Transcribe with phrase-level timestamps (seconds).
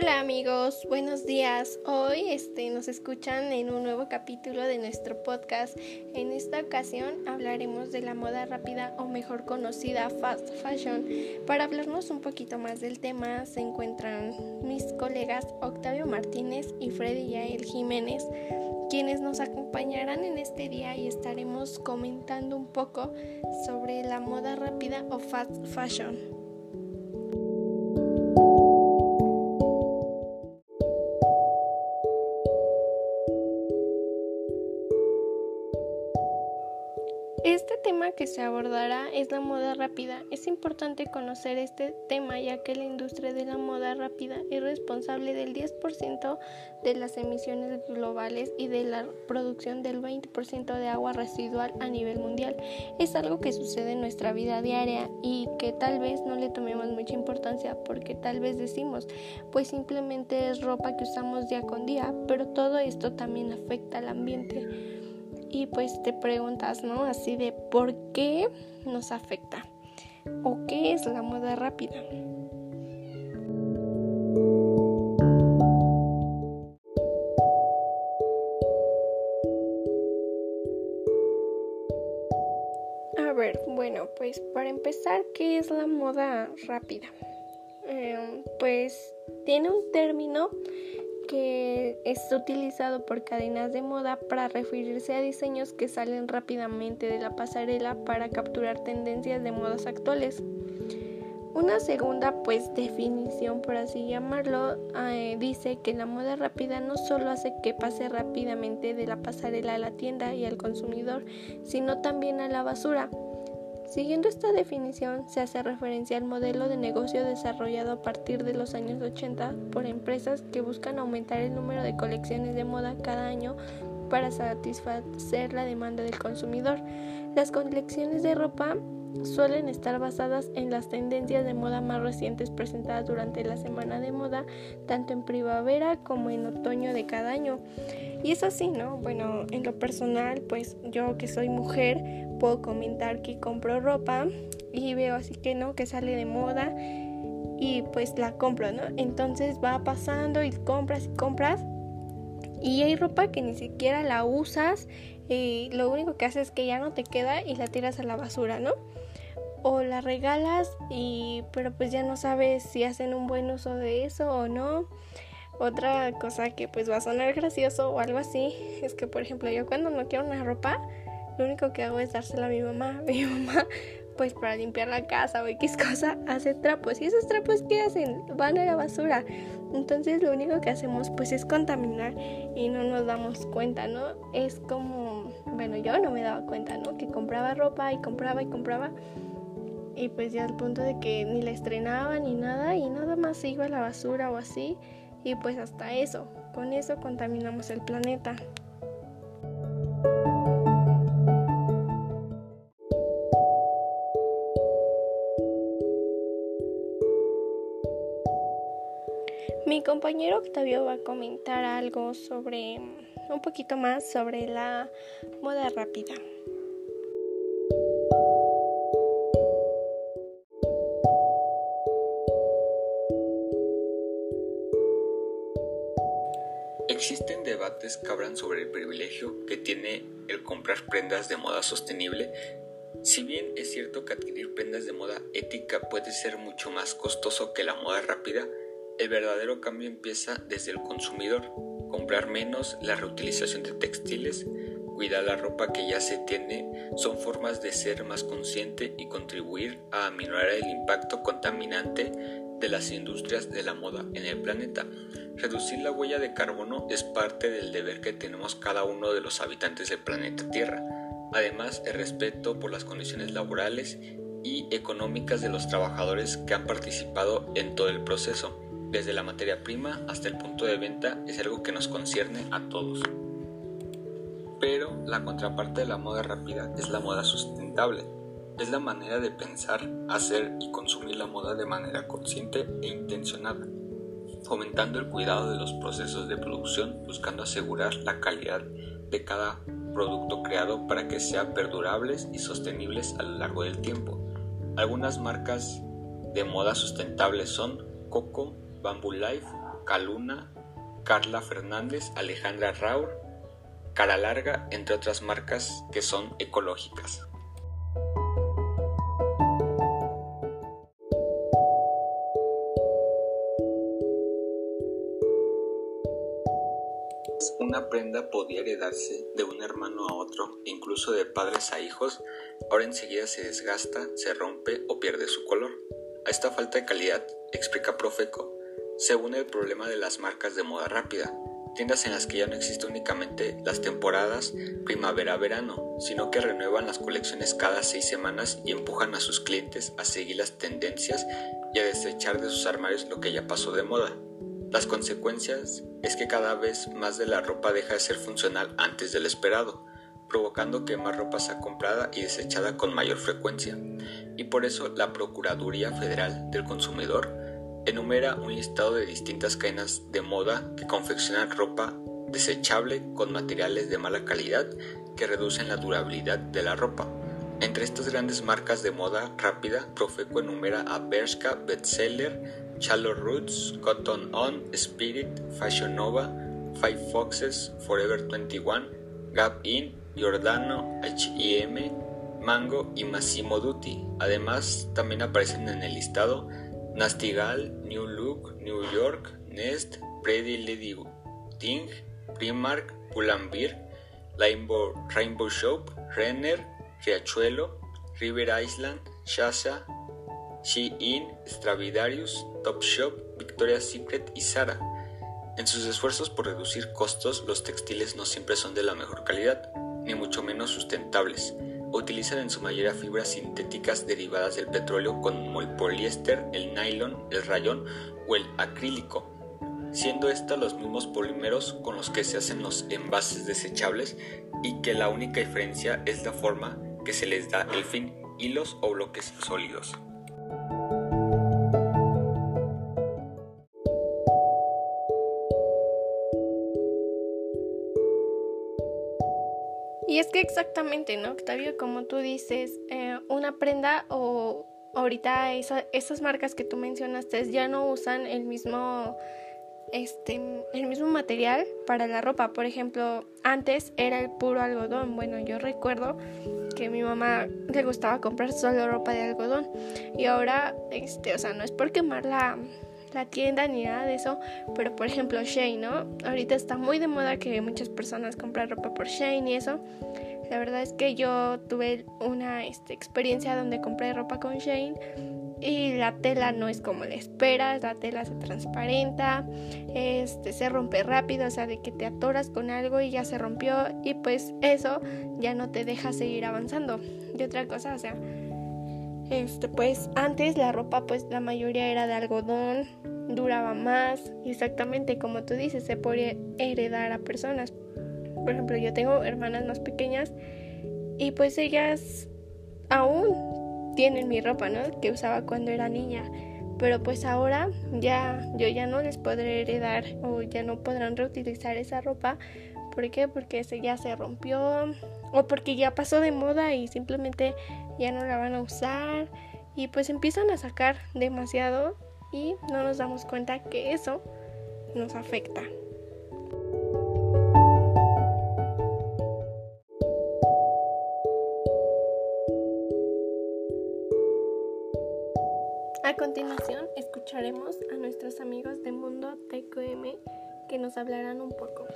[0.00, 1.80] Hola amigos, buenos días.
[1.84, 5.76] Hoy este, nos escuchan en un nuevo capítulo de nuestro podcast.
[6.14, 11.04] En esta ocasión hablaremos de la moda rápida o mejor conocida fast fashion.
[11.48, 17.30] Para hablarnos un poquito más del tema se encuentran mis colegas Octavio Martínez y Freddy
[17.30, 18.24] Yael Jiménez,
[18.90, 23.12] quienes nos acompañarán en este día y estaremos comentando un poco
[23.66, 26.37] sobre la moda rápida o fast fashion.
[38.18, 40.24] Que se abordará es la moda rápida.
[40.32, 45.34] Es importante conocer este tema ya que la industria de la moda rápida es responsable
[45.34, 46.36] del 10%
[46.82, 52.18] de las emisiones globales y de la producción del 20% de agua residual a nivel
[52.18, 52.56] mundial.
[52.98, 56.88] Es algo que sucede en nuestra vida diaria y que tal vez no le tomemos
[56.88, 59.06] mucha importancia porque tal vez decimos,
[59.52, 64.08] pues simplemente es ropa que usamos día con día, pero todo esto también afecta al
[64.08, 64.97] ambiente
[65.50, 67.04] y pues te preguntas, ¿no?
[67.04, 68.48] Así de por qué
[68.86, 69.64] nos afecta
[70.44, 72.02] o qué es la moda rápida.
[83.16, 87.06] A ver, bueno, pues para empezar, ¿qué es la moda rápida?
[87.86, 89.14] Em, pues
[89.46, 90.50] tiene un término
[91.28, 97.20] que es utilizado por cadenas de moda para referirse a diseños que salen rápidamente de
[97.20, 100.42] la pasarela para capturar tendencias de modas actuales.
[101.54, 107.30] Una segunda pues definición por así llamarlo eh, dice que la moda rápida no solo
[107.30, 111.24] hace que pase rápidamente de la pasarela a la tienda y al consumidor,
[111.64, 113.10] sino también a la basura.
[113.88, 118.74] Siguiendo esta definición, se hace referencia al modelo de negocio desarrollado a partir de los
[118.74, 123.56] años 80 por empresas que buscan aumentar el número de colecciones de moda cada año
[124.10, 126.78] para satisfacer la demanda del consumidor.
[127.34, 128.76] Las colecciones de ropa
[129.22, 134.12] suelen estar basadas en las tendencias de moda más recientes presentadas durante la semana de
[134.12, 134.44] moda,
[134.86, 137.58] tanto en primavera como en otoño de cada año.
[138.22, 138.98] Y es así, ¿no?
[138.98, 144.26] Bueno, en lo personal, pues yo que soy mujer, puedo comentar que compro ropa
[144.72, 146.74] y veo así que no, que sale de moda
[147.60, 148.82] y pues la compro, ¿no?
[148.96, 151.64] Entonces va pasando y compras y compras
[152.62, 154.88] y hay ropa que ni siquiera la usas
[155.28, 158.02] y lo único que haces es que ya no te queda y la tiras a
[158.02, 158.72] la basura, ¿no?
[159.62, 164.04] O la regalas y pero pues ya no sabes si hacen un buen uso de
[164.04, 164.86] eso o no.
[165.58, 169.50] Otra cosa que pues va a sonar gracioso o algo así es que por ejemplo
[169.50, 170.80] yo cuando no quiero una ropa
[171.38, 173.02] lo único que hago es dársela a mi mamá.
[173.06, 173.66] Mi mamá,
[174.16, 177.00] pues para limpiar la casa o X cosa, hace trapos.
[177.00, 178.22] ¿Y esos trapos qué hacen?
[178.36, 179.24] Van a la basura.
[179.72, 182.14] Entonces lo único que hacemos pues es contaminar
[182.56, 184.14] y no nos damos cuenta, ¿no?
[184.32, 186.96] Es como, bueno, yo no me daba cuenta, ¿no?
[186.96, 188.90] Que compraba ropa y compraba y compraba.
[189.94, 193.44] Y pues ya al punto de que ni la estrenaba ni nada y nada más
[193.44, 194.76] iba a la basura o así.
[195.24, 198.36] Y pues hasta eso, con eso contaminamos el planeta.
[209.78, 212.80] Mi compañero Octavio va a comentar algo sobre,
[213.28, 214.90] un poquito más sobre la
[215.40, 216.14] moda rápida.
[226.88, 232.32] Existen debates que hablan sobre el privilegio que tiene el comprar prendas de moda sostenible.
[233.04, 237.54] Si bien es cierto que adquirir prendas de moda ética puede ser mucho más costoso
[237.54, 238.44] que la moda rápida,
[238.98, 241.52] el verdadero cambio empieza desde el consumidor,
[241.90, 244.46] comprar menos, la reutilización de textiles,
[244.94, 249.78] cuidar la ropa que ya se tiene, son formas de ser más consciente y contribuir
[249.92, 252.10] a aminorar el impacto contaminante
[252.60, 254.84] de las industrias de la moda en el planeta.
[255.36, 259.40] Reducir la huella de carbono es parte del deber que tenemos cada uno de los
[259.40, 260.82] habitantes del planeta Tierra.
[261.32, 264.00] Además, el respeto por las condiciones laborales
[264.42, 269.62] y económicas de los trabajadores que han participado en todo el proceso desde la materia
[269.62, 273.00] prima hasta el punto de venta es algo que nos concierne a todos.
[274.60, 278.04] Pero la contraparte de la moda rápida es la moda sustentable.
[278.58, 283.66] Es la manera de pensar, hacer y consumir la moda de manera consciente e intencionada,
[284.42, 289.60] fomentando el cuidado de los procesos de producción, buscando asegurar la calidad de cada
[289.94, 294.18] producto creado para que sean perdurables y sostenibles a lo largo del tiempo.
[294.76, 295.80] Algunas marcas
[296.34, 300.52] de moda sustentable son Coco, Bamboo Life, Rocaluna,
[301.04, 303.20] Carla Fernández, Alejandra Raur,
[303.94, 307.28] Cara Larga, entre otras marcas que son ecológicas.
[317.60, 322.22] Una prenda podía heredarse de un hermano a otro, incluso de padres a hijos,
[322.70, 325.70] ahora enseguida se desgasta, se rompe o pierde su color.
[326.26, 328.57] A esta falta de calidad, explica Profeco,
[328.98, 331.32] se une el problema de las marcas de moda rápida,
[331.76, 334.52] tiendas en las que ya no existe únicamente las temporadas
[334.84, 340.04] primavera-verano, sino que renuevan las colecciones cada seis semanas y empujan a sus clientes a
[340.04, 341.24] seguir las tendencias
[341.72, 344.16] y a desechar de sus armarios lo que ya pasó de moda.
[344.72, 349.12] Las consecuencias es que cada vez más de la ropa deja de ser funcional antes
[349.12, 349.86] del esperado,
[350.28, 353.78] provocando que más ropa sea comprada y desechada con mayor frecuencia.
[354.36, 357.47] Y por eso la Procuraduría Federal del Consumidor
[357.86, 361.94] enumera un listado de distintas cadenas de moda que confeccionan ropa
[362.30, 364.66] desechable con materiales de mala calidad
[365.16, 367.08] que reducen la durabilidad de la ropa.
[367.60, 374.32] Entre estas grandes marcas de moda rápida, Profeco enumera a Bershka, Bestseller, Shallow Roots, Cotton
[374.32, 375.28] On, Spirit,
[375.58, 376.32] Fashion Nova,
[376.74, 381.92] Five Foxes, Forever 21, Gap In, Giordano, H&M,
[382.40, 384.04] Mango y Massimo Dutti.
[384.20, 386.48] Además, también aparecen en el listado
[386.98, 390.00] Nastigal, New Look, New York, Nest,
[391.60, 391.88] Ting,
[392.34, 393.88] Primark, Pull&Bear,
[394.36, 396.58] Rainbow, Rainbow Shop, Renner,
[397.06, 397.78] Riachuelo,
[398.18, 399.84] River Island, Shasha,
[400.64, 404.80] Shein, Stradivarius, Topshop, Victoria's Secret y Zara.
[405.56, 409.70] En sus esfuerzos por reducir costos, los textiles no siempre son de la mejor calidad,
[410.02, 411.54] ni mucho menos sustentables.
[411.92, 417.42] Utilizan en su mayoría fibras sintéticas derivadas del petróleo como el poliéster, el nylon, el
[417.44, 417.84] rayón
[418.26, 419.26] o el acrílico,
[419.92, 424.16] siendo estos los mismos polímeros con los que se hacen los envases desechables
[424.62, 428.76] y que la única diferencia es la forma que se les da el fin, hilos
[428.82, 429.96] o bloques sólidos.
[440.28, 441.78] Es que exactamente, ¿no, Octavio?
[441.78, 447.90] Como tú dices, eh, una prenda o ahorita esas marcas que tú mencionaste ya no
[447.90, 449.16] usan el mismo,
[449.90, 450.38] este,
[450.74, 452.52] el mismo material para la ropa.
[452.52, 455.16] Por ejemplo, antes era el puro algodón.
[455.16, 456.18] Bueno, yo recuerdo
[456.76, 459.66] que a mi mamá le gustaba comprar solo ropa de algodón.
[460.18, 462.58] Y ahora, este, o sea, no es por quemar la
[463.14, 464.38] la tienda ni nada de eso,
[464.74, 466.06] pero por ejemplo Shane, ¿no?
[466.24, 469.80] Ahorita está muy de moda que muchas personas compran ropa por Shane y eso.
[470.50, 474.94] La verdad es que yo tuve una este, experiencia donde compré ropa con Shane
[475.60, 479.44] y la tela no es como la esperas, la tela se transparenta,
[479.94, 483.38] este, se rompe rápido, o sea, de que te atoras con algo y ya se
[483.38, 485.00] rompió y pues eso
[485.38, 487.00] ya no te deja seguir avanzando.
[487.36, 488.14] Y otra cosa, o sea,
[489.30, 492.86] este, pues antes la ropa, pues la mayoría era de algodón,
[493.28, 497.72] duraba más, exactamente como tú dices, se podía heredar a personas.
[498.34, 500.32] Por ejemplo, yo tengo hermanas más pequeñas
[501.18, 502.28] y pues ellas
[502.88, 505.00] aún tienen mi ropa, ¿no?
[505.00, 506.24] Que usaba cuando era niña.
[506.78, 511.76] Pero pues ahora ya yo ya no les podré heredar o ya no podrán reutilizar
[511.76, 512.38] esa ropa.
[512.94, 513.28] ¿Por qué?
[513.28, 514.86] Porque ese ya se rompió
[515.32, 517.54] o porque ya pasó de moda y simplemente
[517.98, 519.28] ya no la van a usar
[519.76, 521.96] y pues empiezan a sacar demasiado
[522.32, 524.22] y no nos damos cuenta que eso
[524.94, 525.62] nos afecta.
[536.04, 540.16] A continuación escucharemos a nuestros amigos de Mundo TQM
[540.68, 541.86] que nos hablarán un poco.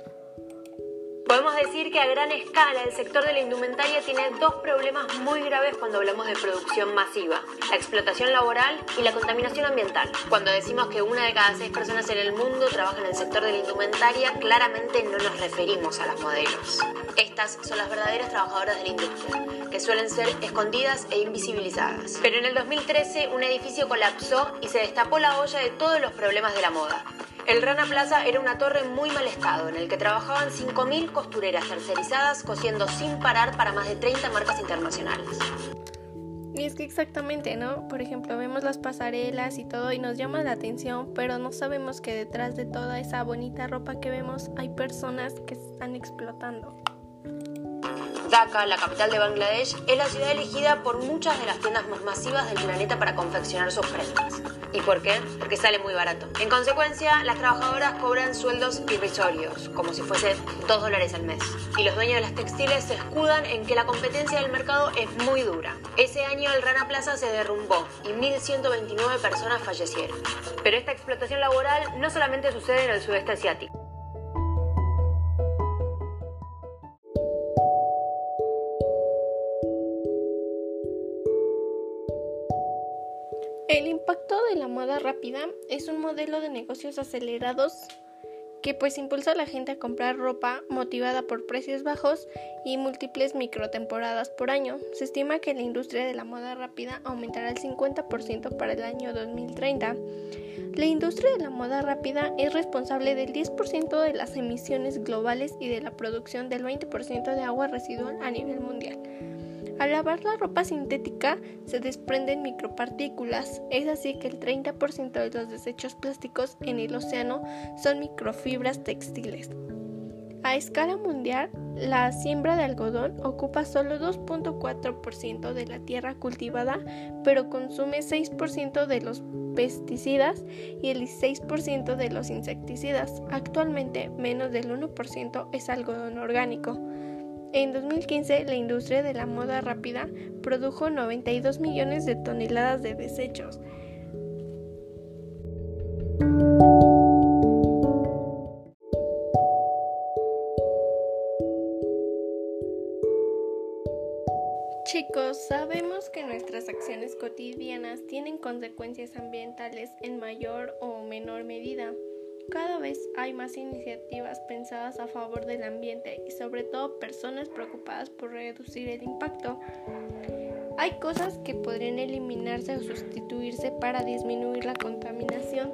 [1.33, 5.41] Podemos decir que a gran escala el sector de la indumentaria tiene dos problemas muy
[5.41, 10.11] graves cuando hablamos de producción masiva, la explotación laboral y la contaminación ambiental.
[10.29, 13.41] Cuando decimos que una de cada seis personas en el mundo trabaja en el sector
[13.41, 16.77] de la indumentaria, claramente no nos referimos a las modelos.
[17.17, 22.19] Estas son las verdaderas trabajadoras de la industria, que suelen ser escondidas e invisibilizadas.
[22.21, 26.11] Pero en el 2013 un edificio colapsó y se destapó la olla de todos los
[26.11, 27.03] problemas de la moda.
[27.45, 31.67] El Rana Plaza era una torre muy mal estado en el que trabajaban 5.000 costureras
[31.67, 35.37] tercerizadas cosiendo sin parar para más de 30 marcas internacionales.
[36.55, 37.89] Y es que exactamente, ¿no?
[37.89, 41.99] Por ejemplo, vemos las pasarelas y todo y nos llama la atención, pero no sabemos
[41.99, 46.81] que detrás de toda esa bonita ropa que vemos hay personas que están explotando.
[48.29, 52.01] Dhaka, la capital de Bangladesh, es la ciudad elegida por muchas de las tiendas más
[52.03, 54.62] masivas del planeta para confeccionar sus prendas.
[54.73, 55.21] ¿Y por qué?
[55.37, 56.27] Porque sale muy barato.
[56.39, 60.35] En consecuencia, las trabajadoras cobran sueldos irrisorios, como si fuese
[60.67, 61.43] 2 dólares al mes.
[61.77, 65.09] Y los dueños de las textiles se escudan en que la competencia del mercado es
[65.25, 65.77] muy dura.
[65.95, 70.17] Ese año el Rana Plaza se derrumbó y 1.129 personas fallecieron.
[70.63, 73.92] Pero esta explotación laboral no solamente sucede en el sudeste asiático.
[84.53, 87.73] De la moda rápida es un modelo de negocios acelerados
[88.61, 92.27] que pues impulsa a la gente a comprar ropa motivada por precios bajos
[92.63, 94.77] y múltiples microtemporadas por año.
[94.93, 99.11] Se estima que la industria de la moda rápida aumentará el 50% para el año
[99.11, 99.95] 2030.
[100.75, 105.67] La industria de la moda rápida es responsable del 10% de las emisiones globales y
[105.67, 108.99] de la producción del 20% de agua residual a nivel mundial.
[109.79, 115.49] Al lavar la ropa sintética se desprenden micropartículas, es así que el 30% de los
[115.49, 117.43] desechos plásticos en el océano
[117.81, 119.49] son microfibras textiles.
[120.43, 126.79] A escala mundial, la siembra de algodón ocupa solo 2.4% de la tierra cultivada,
[127.23, 129.23] pero consume 6% de los
[129.55, 130.43] pesticidas
[130.81, 133.23] y el 16% de los insecticidas.
[133.31, 136.77] Actualmente, menos del 1% es algodón orgánico.
[137.55, 140.09] En 2015, la industria de la moda rápida
[140.41, 143.59] produjo 92 millones de toneladas de desechos.
[154.85, 161.93] Chicos, sabemos que nuestras acciones cotidianas tienen consecuencias ambientales en mayor o menor medida.
[162.49, 168.09] Cada vez hay más iniciativas pensadas a favor del ambiente y sobre todo personas preocupadas
[168.09, 169.59] por reducir el impacto.
[170.77, 175.73] Hay cosas que podrían eliminarse o sustituirse para disminuir la contaminación,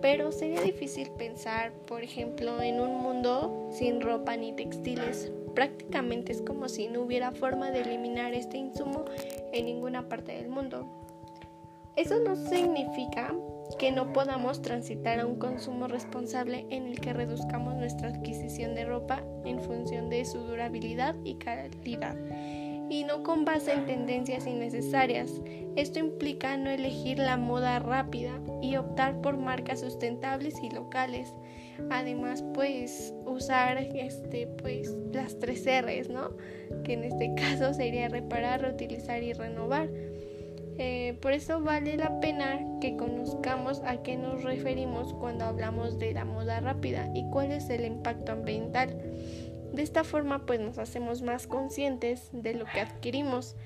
[0.00, 5.30] pero sería difícil pensar, por ejemplo, en un mundo sin ropa ni textiles.
[5.54, 9.04] Prácticamente es como si no hubiera forma de eliminar este insumo
[9.52, 10.86] en ninguna parte del mundo.
[11.96, 13.34] Eso no significa
[13.76, 18.84] que no podamos transitar a un consumo responsable en el que reduzcamos nuestra adquisición de
[18.84, 22.16] ropa en función de su durabilidad y calidad
[22.90, 25.30] y no con base en tendencias innecesarias.
[25.76, 31.32] Esto implica no elegir la moda rápida y optar por marcas sustentables y locales.
[31.88, 36.36] Además, pues usar este pues las tres R's, ¿no?
[36.82, 39.88] Que en este caso sería reparar, reutilizar y renovar.
[40.82, 46.14] Eh, por eso vale la pena que conozcamos a qué nos referimos cuando hablamos de
[46.14, 48.98] la moda rápida y cuál es el impacto ambiental.
[49.74, 53.56] De esta forma pues nos hacemos más conscientes de lo que adquirimos.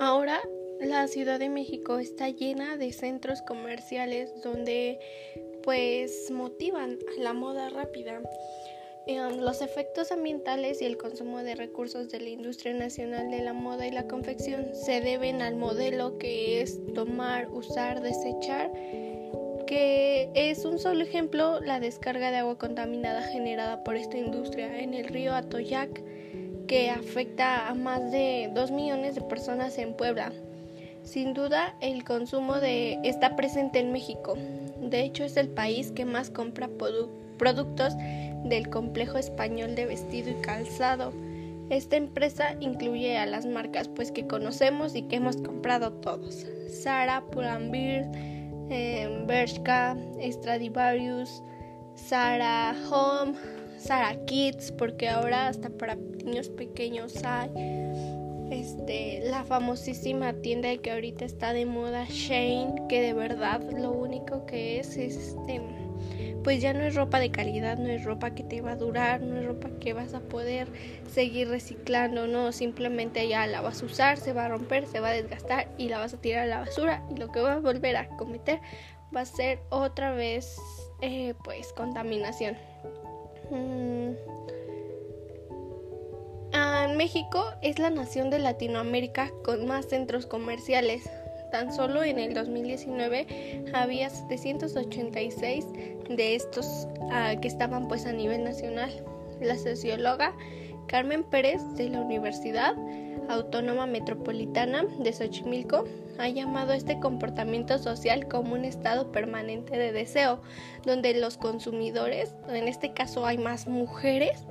[0.00, 0.40] Ahora
[0.80, 4.98] la Ciudad de México está llena de centros comerciales donde
[5.66, 8.22] pues motivan la moda rápida.
[9.08, 13.52] Em, los efectos ambientales y el consumo de recursos de la industria nacional de la
[13.52, 18.72] moda y la confección se deben al modelo que es tomar, usar, desechar,
[19.66, 24.94] que es un solo ejemplo la descarga de agua contaminada generada por esta industria en
[24.94, 26.00] el río Atoyac,
[26.68, 30.32] que afecta a más de 2 millones de personas en Puebla.
[31.02, 34.36] Sin duda, el consumo de está presente en México.
[34.90, 36.68] De hecho, es el país que más compra
[37.38, 37.94] productos
[38.44, 41.12] del complejo español de vestido y calzado.
[41.70, 46.46] Esta empresa incluye a las marcas pues que conocemos y que hemos comprado todos.
[46.70, 48.08] Zara, Pull&Bear,
[48.70, 51.42] eh, Bershka, Stradivarius,
[51.96, 53.34] Zara Home,
[53.78, 57.50] Zara Kids, porque ahora hasta para niños pequeños hay
[58.50, 64.46] este, la famosísima tienda que ahorita está de moda, Shane, que de verdad lo único
[64.46, 65.60] que es, este,
[66.44, 69.20] pues ya no es ropa de calidad, no es ropa que te va a durar,
[69.20, 70.68] no es ropa que vas a poder
[71.10, 75.08] seguir reciclando, no, simplemente ya la vas a usar, se va a romper, se va
[75.08, 77.60] a desgastar y la vas a tirar a la basura y lo que vas a
[77.60, 78.60] volver a cometer
[79.14, 80.56] va a ser otra vez,
[81.00, 82.56] eh, pues, contaminación.
[83.50, 84.55] Mm.
[86.58, 91.02] Ah, México es la nación de Latinoamérica con más centros comerciales.
[91.52, 95.66] Tan solo en el 2019 había 786
[96.08, 98.90] de estos ah, que estaban pues a nivel nacional.
[99.38, 100.34] La socióloga
[100.86, 102.74] Carmen Pérez de la Universidad
[103.28, 105.84] Autónoma Metropolitana de Xochimilco
[106.16, 110.40] ha llamado este comportamiento social como un estado permanente de deseo,
[110.86, 114.46] donde los consumidores, en este caso hay más mujeres,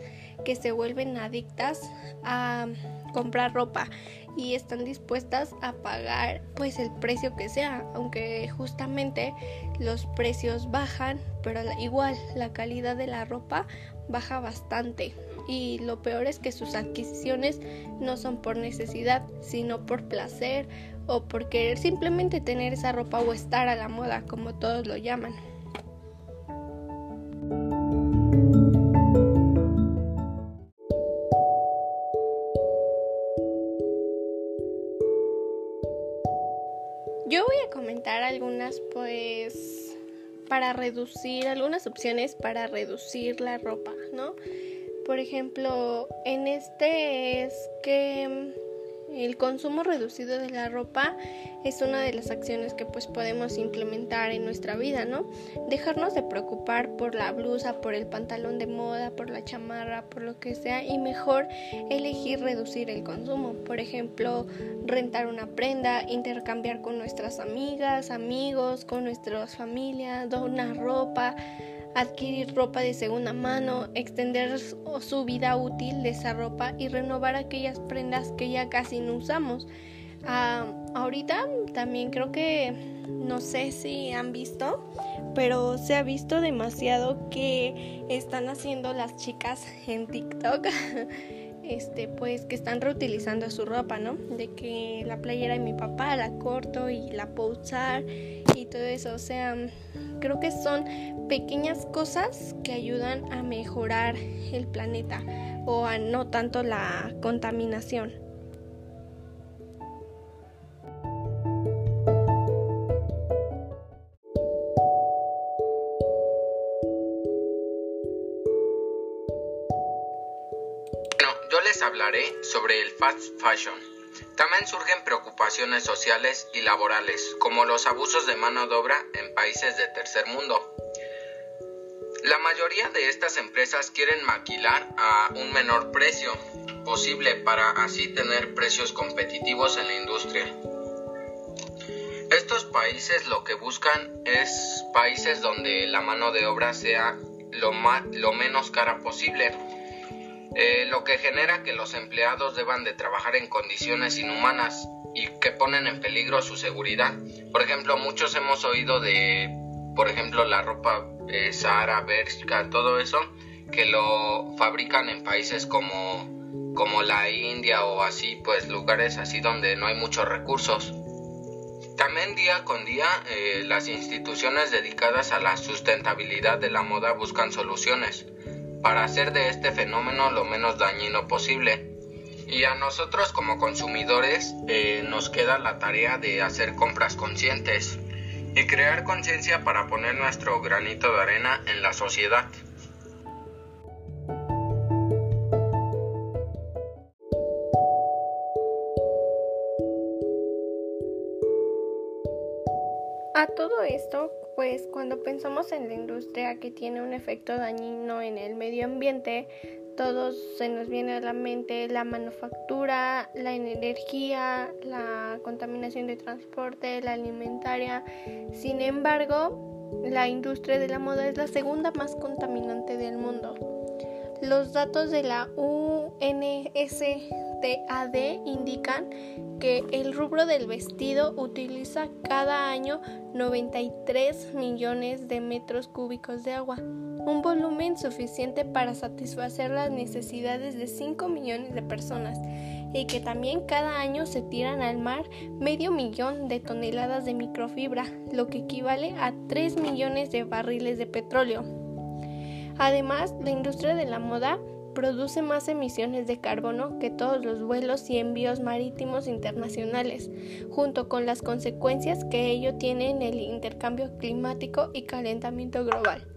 [0.45, 1.81] que se vuelven adictas
[2.23, 2.67] a
[3.13, 3.89] comprar ropa
[4.37, 9.33] y están dispuestas a pagar pues el precio que sea, aunque justamente
[9.79, 13.67] los precios bajan, pero igual la calidad de la ropa
[14.07, 15.13] baja bastante
[15.47, 17.59] y lo peor es que sus adquisiciones
[17.99, 20.67] no son por necesidad, sino por placer
[21.07, 24.97] o por querer simplemente tener esa ropa o estar a la moda, como todos lo
[24.97, 25.33] llaman.
[38.05, 39.97] Comentar algunas pues
[40.47, 44.35] para reducir algunas opciones para reducir la ropa, ¿no?
[45.07, 48.53] Por ejemplo, en este es que
[49.11, 51.17] el consumo reducido de la ropa
[51.65, 55.25] es una de las acciones que pues podemos implementar en nuestra vida, ¿no?
[55.67, 60.21] Dejarnos de preocupar por la blusa, por el pantalón de moda, por la chamarra, por
[60.21, 61.47] lo que sea y mejor
[61.89, 63.53] elegir reducir el consumo.
[63.65, 64.45] Por ejemplo,
[64.85, 71.35] rentar una prenda, intercambiar con nuestras amigas, amigos, con nuestras familias, donar ropa
[71.95, 77.79] adquirir ropa de segunda mano, extender su vida útil de esa ropa y renovar aquellas
[77.79, 79.65] prendas que ya casi no usamos.
[80.27, 80.65] Ah,
[80.95, 82.73] ahorita también creo que,
[83.07, 84.83] no sé si han visto,
[85.35, 90.67] pero se ha visto demasiado que están haciendo las chicas en TikTok.
[91.67, 94.15] este, pues que están reutilizando su ropa, ¿no?
[94.15, 98.03] De que la playera de mi papá la corto y la puedo usar
[98.55, 99.13] y todo eso.
[99.13, 99.55] O sea,
[100.19, 100.85] creo que son
[101.27, 105.23] pequeñas cosas que ayudan a mejorar el planeta
[105.65, 108.24] o a no tanto la contaminación.
[121.95, 123.73] Hablaré sobre el fast fashion.
[124.35, 129.77] También surgen preocupaciones sociales y laborales, como los abusos de mano de obra en países
[129.77, 130.75] de tercer mundo.
[132.25, 136.33] La mayoría de estas empresas quieren maquilar a un menor precio
[136.83, 140.53] posible para así tener precios competitivos en la industria.
[142.29, 147.17] Estos países lo que buscan es países donde la mano de obra sea
[147.51, 147.71] lo,
[148.11, 149.55] lo menos cara posible
[150.57, 155.51] eh, lo que genera que los empleados deban de trabajar en condiciones inhumanas y que
[155.51, 157.13] ponen en peligro su seguridad.
[157.51, 159.49] Por ejemplo, muchos hemos oído de,
[159.97, 163.19] por ejemplo, la ropa eh, Sahara, Bershka, todo eso,
[163.69, 169.75] que lo fabrican en países como, como la India o así, pues lugares así donde
[169.75, 170.93] no hay muchos recursos.
[171.97, 177.51] También día con día eh, las instituciones dedicadas a la sustentabilidad de la moda buscan
[177.51, 178.25] soluciones
[178.81, 181.91] para hacer de este fenómeno lo menos dañino posible.
[182.47, 187.99] Y a nosotros como consumidores eh, nos queda la tarea de hacer compras conscientes
[188.55, 192.45] y crear conciencia para poner nuestro granito de arena en la sociedad.
[203.37, 204.31] A todo esto,
[204.65, 209.47] pues cuando pensamos en la industria que tiene un efecto dañino en el medio ambiente,
[209.95, 216.99] todos se nos viene a la mente la manufactura, la energía, la contaminación de transporte,
[217.01, 218.03] la alimentaria.
[218.53, 223.53] Sin embargo, la industria de la moda es la segunda más contaminante del mundo.
[224.41, 225.47] Los datos de la
[227.65, 229.09] UNSTAD indican
[229.59, 233.01] que el rubro del vestido utiliza cada año
[233.33, 240.87] 93 millones de metros cúbicos de agua, un volumen suficiente para satisfacer las necesidades de
[240.87, 242.37] 5 millones de personas
[242.93, 245.27] y que también cada año se tiran al mar
[245.59, 251.07] medio millón de toneladas de microfibra, lo que equivale a 3 millones de barriles de
[251.07, 251.63] petróleo.
[252.77, 254.59] Además, la industria de la moda
[254.95, 260.31] produce más emisiones de carbono que todos los vuelos y envíos marítimos internacionales,
[260.71, 266.27] junto con las consecuencias que ello tiene en el intercambio climático y calentamiento global.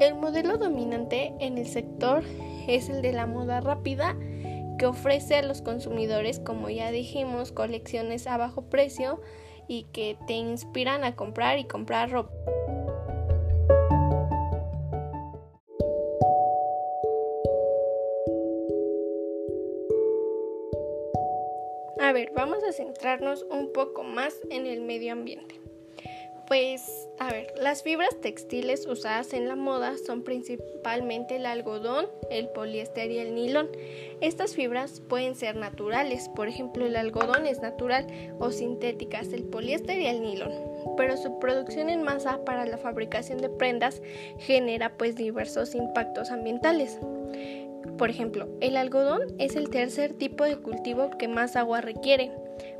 [0.00, 2.22] El modelo dominante en el sector
[2.68, 4.16] es el de la moda rápida,
[4.78, 9.20] que ofrece a los consumidores, como ya dijimos, colecciones a bajo precio
[9.68, 12.32] y que te inspiran a comprar y comprar ropa.
[22.10, 25.60] A ver, vamos a centrarnos un poco más en el medio ambiente.
[26.48, 26.82] Pues,
[27.20, 33.12] a ver, las fibras textiles usadas en la moda son principalmente el algodón, el poliéster
[33.12, 33.70] y el nilón.
[34.20, 38.08] Estas fibras pueden ser naturales, por ejemplo, el algodón es natural,
[38.40, 40.50] o sintéticas, el poliéster y el nilón.
[40.96, 44.02] Pero su producción en masa para la fabricación de prendas
[44.36, 46.98] genera pues diversos impactos ambientales.
[47.98, 52.30] Por ejemplo, el algodón es el tercer tipo de cultivo que más agua requiere.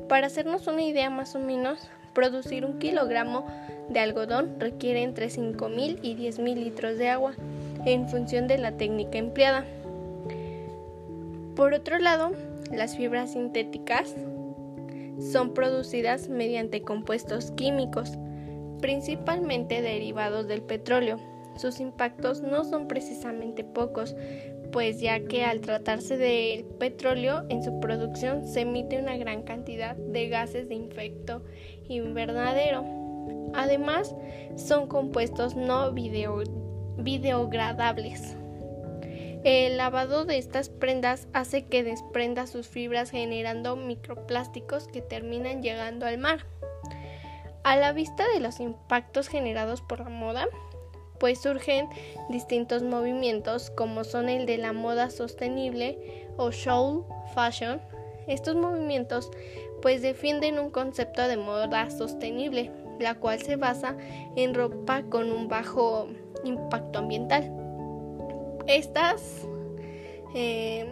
[0.08, 3.46] Para hacernos una idea más o menos, Producir un kilogramo
[3.88, 7.34] de algodón requiere entre 5.000 y 10.000 litros de agua,
[7.86, 9.64] en función de la técnica empleada.
[11.54, 12.32] Por otro lado,
[12.72, 14.14] las fibras sintéticas
[15.20, 18.12] son producidas mediante compuestos químicos,
[18.80, 21.18] principalmente derivados del petróleo.
[21.56, 24.16] Sus impactos no son precisamente pocos,
[24.72, 29.94] pues ya que al tratarse del petróleo en su producción se emite una gran cantidad
[29.96, 31.42] de gases de infecto
[31.88, 32.84] invernadero.
[33.54, 34.14] Además,
[34.56, 38.36] son compuestos no videogradables.
[39.42, 46.04] El lavado de estas prendas hace que desprenda sus fibras generando microplásticos que terminan llegando
[46.04, 46.44] al mar.
[47.64, 50.46] A la vista de los impactos generados por la moda,
[51.20, 51.88] pues surgen
[52.30, 57.80] distintos movimientos como son el de la moda sostenible o show fashion.
[58.26, 59.30] Estos movimientos
[59.82, 63.96] pues defienden un concepto de moda sostenible, la cual se basa
[64.34, 66.08] en ropa con un bajo
[66.44, 67.52] impacto ambiental.
[68.66, 69.46] Estas,
[70.34, 70.86] eh,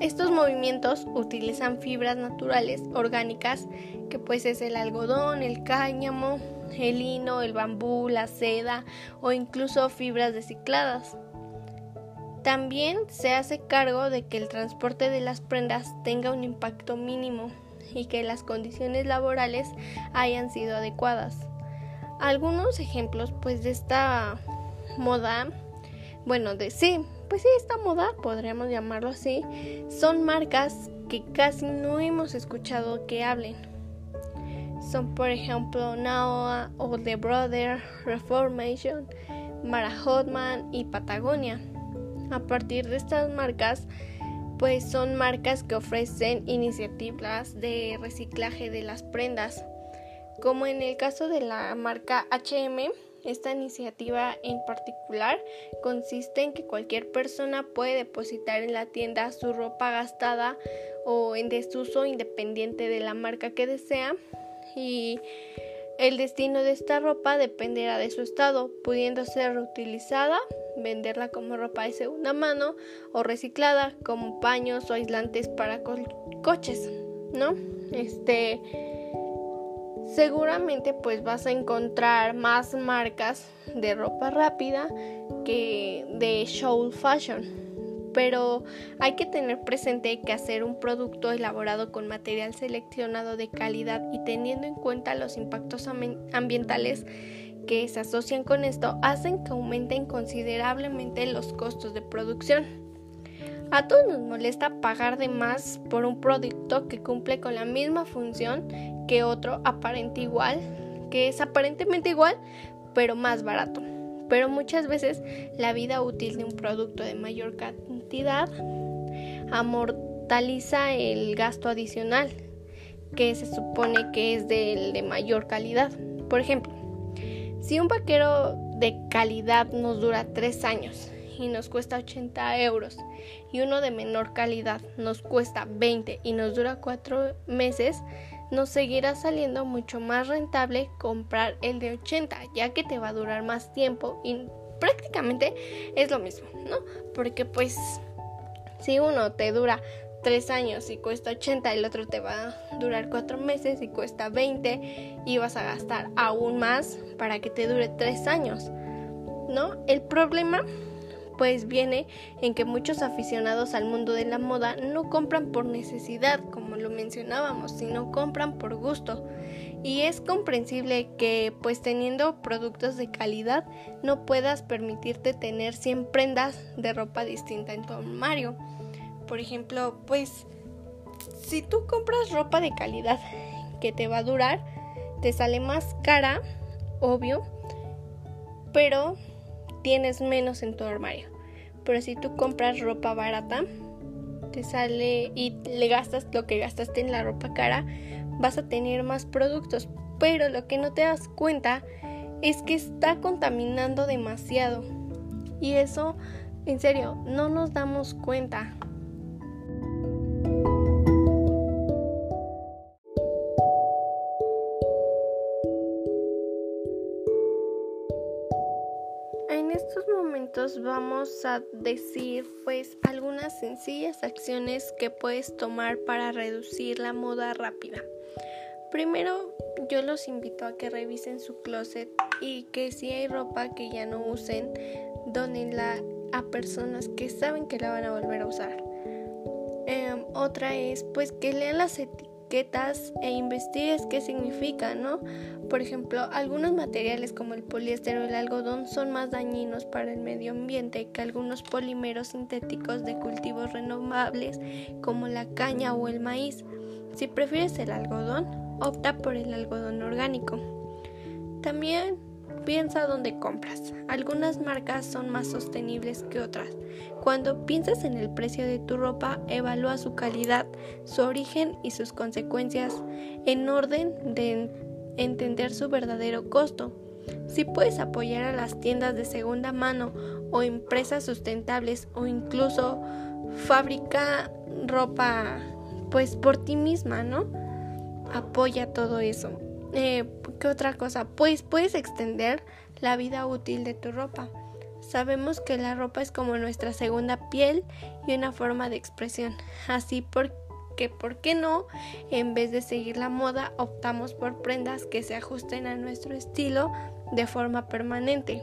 [0.00, 3.68] estos movimientos utilizan fibras naturales orgánicas,
[4.10, 6.38] que pues es el algodón, el cáñamo,
[6.72, 8.84] el lino, el bambú, la seda
[9.20, 11.16] o incluso fibras recicladas.
[12.42, 17.50] También se hace cargo de que el transporte de las prendas tenga un impacto mínimo
[17.94, 19.68] y que las condiciones laborales
[20.12, 21.38] hayan sido adecuadas.
[22.20, 24.38] Algunos ejemplos pues de esta
[24.98, 25.48] moda,
[26.26, 29.42] bueno, de sí, pues sí, esta moda, podríamos llamarlo así,
[29.88, 33.73] son marcas que casi no hemos escuchado que hablen
[34.94, 39.08] son por ejemplo Naoa o The Brother, Reformation,
[39.64, 41.60] Mara Hotman y Patagonia.
[42.30, 43.88] A partir de estas marcas,
[44.56, 49.64] pues son marcas que ofrecen iniciativas de reciclaje de las prendas.
[50.40, 52.92] Como en el caso de la marca HM,
[53.24, 55.40] esta iniciativa en particular
[55.82, 60.56] consiste en que cualquier persona puede depositar en la tienda su ropa gastada
[61.04, 64.14] o en desuso independiente de la marca que desea
[64.76, 65.20] y
[65.98, 70.38] el destino de esta ropa dependerá de su estado, pudiendo ser reutilizada,
[70.76, 72.74] venderla como ropa de segunda mano
[73.12, 75.82] o reciclada como paños o aislantes para
[76.42, 76.90] coches,
[77.32, 77.54] ¿no?
[77.92, 78.60] Este
[80.14, 84.88] seguramente pues vas a encontrar más marcas de ropa rápida
[85.44, 87.63] que de show fashion
[88.14, 88.64] pero
[89.00, 94.24] hay que tener presente que hacer un producto elaborado con material seleccionado de calidad y
[94.24, 95.88] teniendo en cuenta los impactos
[96.32, 97.04] ambientales
[97.66, 102.64] que se asocian con esto hacen que aumenten considerablemente los costos de producción.
[103.70, 108.04] A todos nos molesta pagar de más por un producto que cumple con la misma
[108.04, 108.68] función
[109.08, 110.60] que otro aparente igual,
[111.10, 112.36] que es aparentemente igual,
[112.94, 113.82] pero más barato
[114.28, 115.22] pero muchas veces
[115.58, 117.56] la vida útil de un producto de mayor
[119.50, 122.30] amortaliza el gasto adicional
[123.16, 125.92] que se supone que es del de mayor calidad.
[126.28, 126.72] Por ejemplo,
[127.60, 132.96] si un vaquero de calidad nos dura 3 años y nos cuesta 80 euros
[133.52, 137.96] y uno de menor calidad nos cuesta 20 y nos dura 4 meses,
[138.50, 143.12] nos seguirá saliendo mucho más rentable comprar el de 80, ya que te va a
[143.12, 144.46] durar más tiempo y
[144.80, 145.54] prácticamente
[145.96, 146.78] es lo mismo, ¿no?
[147.14, 147.78] Porque pues
[148.78, 149.80] si uno te dura
[150.22, 152.32] 3 años y cuesta 80, el otro te va
[152.70, 157.50] a durar 4 meses y cuesta 20 y vas a gastar aún más para que
[157.50, 158.70] te dure 3 años,
[159.48, 159.76] ¿no?
[159.86, 160.64] El problema
[161.36, 162.06] pues viene
[162.40, 166.90] en que muchos aficionados al mundo de la moda no compran por necesidad, como lo
[166.90, 169.26] mencionábamos, sino compran por gusto.
[169.84, 173.66] Y es comprensible que pues teniendo productos de calidad
[174.02, 178.56] no puedas permitirte tener 100 prendas de ropa distinta en tu armario.
[179.28, 180.46] Por ejemplo, pues
[181.42, 183.20] si tú compras ropa de calidad
[183.82, 184.64] que te va a durar,
[185.20, 186.40] te sale más cara,
[187.00, 187.42] obvio,
[188.72, 189.16] pero
[189.82, 191.28] tienes menos en tu armario.
[191.84, 193.64] Pero si tú compras ropa barata,
[194.50, 197.84] te sale y le gastas lo que gastaste en la ropa cara,
[198.38, 199.88] vas a tener más productos.
[200.18, 201.82] Pero lo que no te das cuenta
[202.42, 204.84] es que está contaminando demasiado.
[205.60, 206.16] Y eso,
[206.66, 208.74] en serio, no nos damos cuenta.
[219.48, 226.98] En estos momentos vamos a decir pues algunas sencillas acciones que puedes tomar para reducir
[226.98, 228.02] la moda rápida.
[228.94, 229.52] Primero,
[229.90, 232.08] yo los invito a que revisen su closet
[232.40, 234.72] y que si hay ropa que ya no usen,
[235.26, 235.96] donenla
[236.32, 238.84] a personas que saben que la van a volver a usar.
[239.88, 245.18] Em, otra es pues que lean las etiquetas e investigues qué significa, ¿no?
[245.68, 250.20] Por ejemplo, algunos materiales como el poliéster o el algodón son más dañinos para el
[250.20, 254.60] medio ambiente que algunos polímeros sintéticos de cultivos renovables
[255.00, 256.64] como la caña o el maíz.
[257.16, 260.58] Si prefieres el algodón, opta por el algodón orgánico.
[261.62, 262.16] También
[262.64, 263.92] piensa dónde compras.
[264.08, 266.68] Algunas marcas son más sostenibles que otras.
[267.22, 270.66] Cuando piensas en el precio de tu ropa, evalúa su calidad,
[271.04, 273.02] su origen y sus consecuencias
[273.46, 274.70] en orden de
[275.16, 276.92] entender su verdadero costo.
[277.46, 280.12] Si puedes apoyar a las tiendas de segunda mano
[280.50, 283.00] o empresas sustentables o incluso
[283.66, 284.50] fabrica
[284.86, 285.58] ropa
[286.10, 287.46] pues por ti misma, ¿no?
[288.34, 289.58] Apoya todo eso.
[289.92, 290.24] Eh,
[290.58, 291.24] ¿Qué otra cosa?
[291.24, 292.62] Pues puedes extender
[293.00, 294.50] la vida útil de tu ropa.
[295.00, 297.84] Sabemos que la ropa es como nuestra segunda piel
[298.26, 299.54] y una forma de expresión.
[299.86, 301.86] Así porque, ¿por qué no?
[302.30, 306.90] En vez de seguir la moda, optamos por prendas que se ajusten a nuestro estilo
[307.32, 308.62] de forma permanente.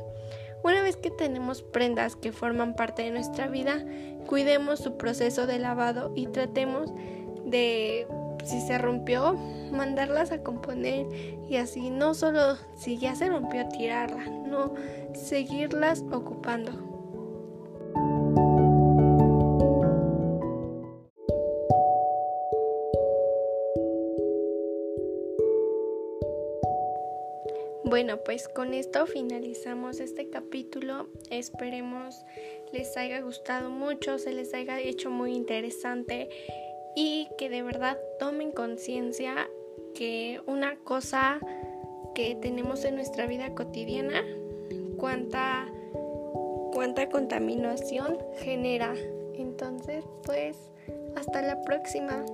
[0.63, 3.83] Una vez que tenemos prendas que forman parte de nuestra vida,
[4.27, 6.91] cuidemos su proceso de lavado y tratemos
[7.45, 8.07] de
[8.43, 9.33] si se rompió,
[9.71, 11.07] mandarlas a componer
[11.49, 14.73] y así no solo si ya se rompió tirarla, no
[15.13, 16.91] seguirlas ocupando.
[27.91, 31.09] Bueno, pues con esto finalizamos este capítulo.
[31.29, 32.25] Esperemos
[32.71, 36.29] les haya gustado mucho, se les haya hecho muy interesante
[36.95, 39.49] y que de verdad tomen conciencia
[39.95, 41.39] que una cosa
[42.13, 44.23] que tenemos en nuestra vida cotidiana,
[44.97, 45.67] cuánta,
[46.73, 48.93] cuánta contaminación genera.
[49.35, 50.57] Entonces, pues,
[51.15, 52.25] hasta la próxima.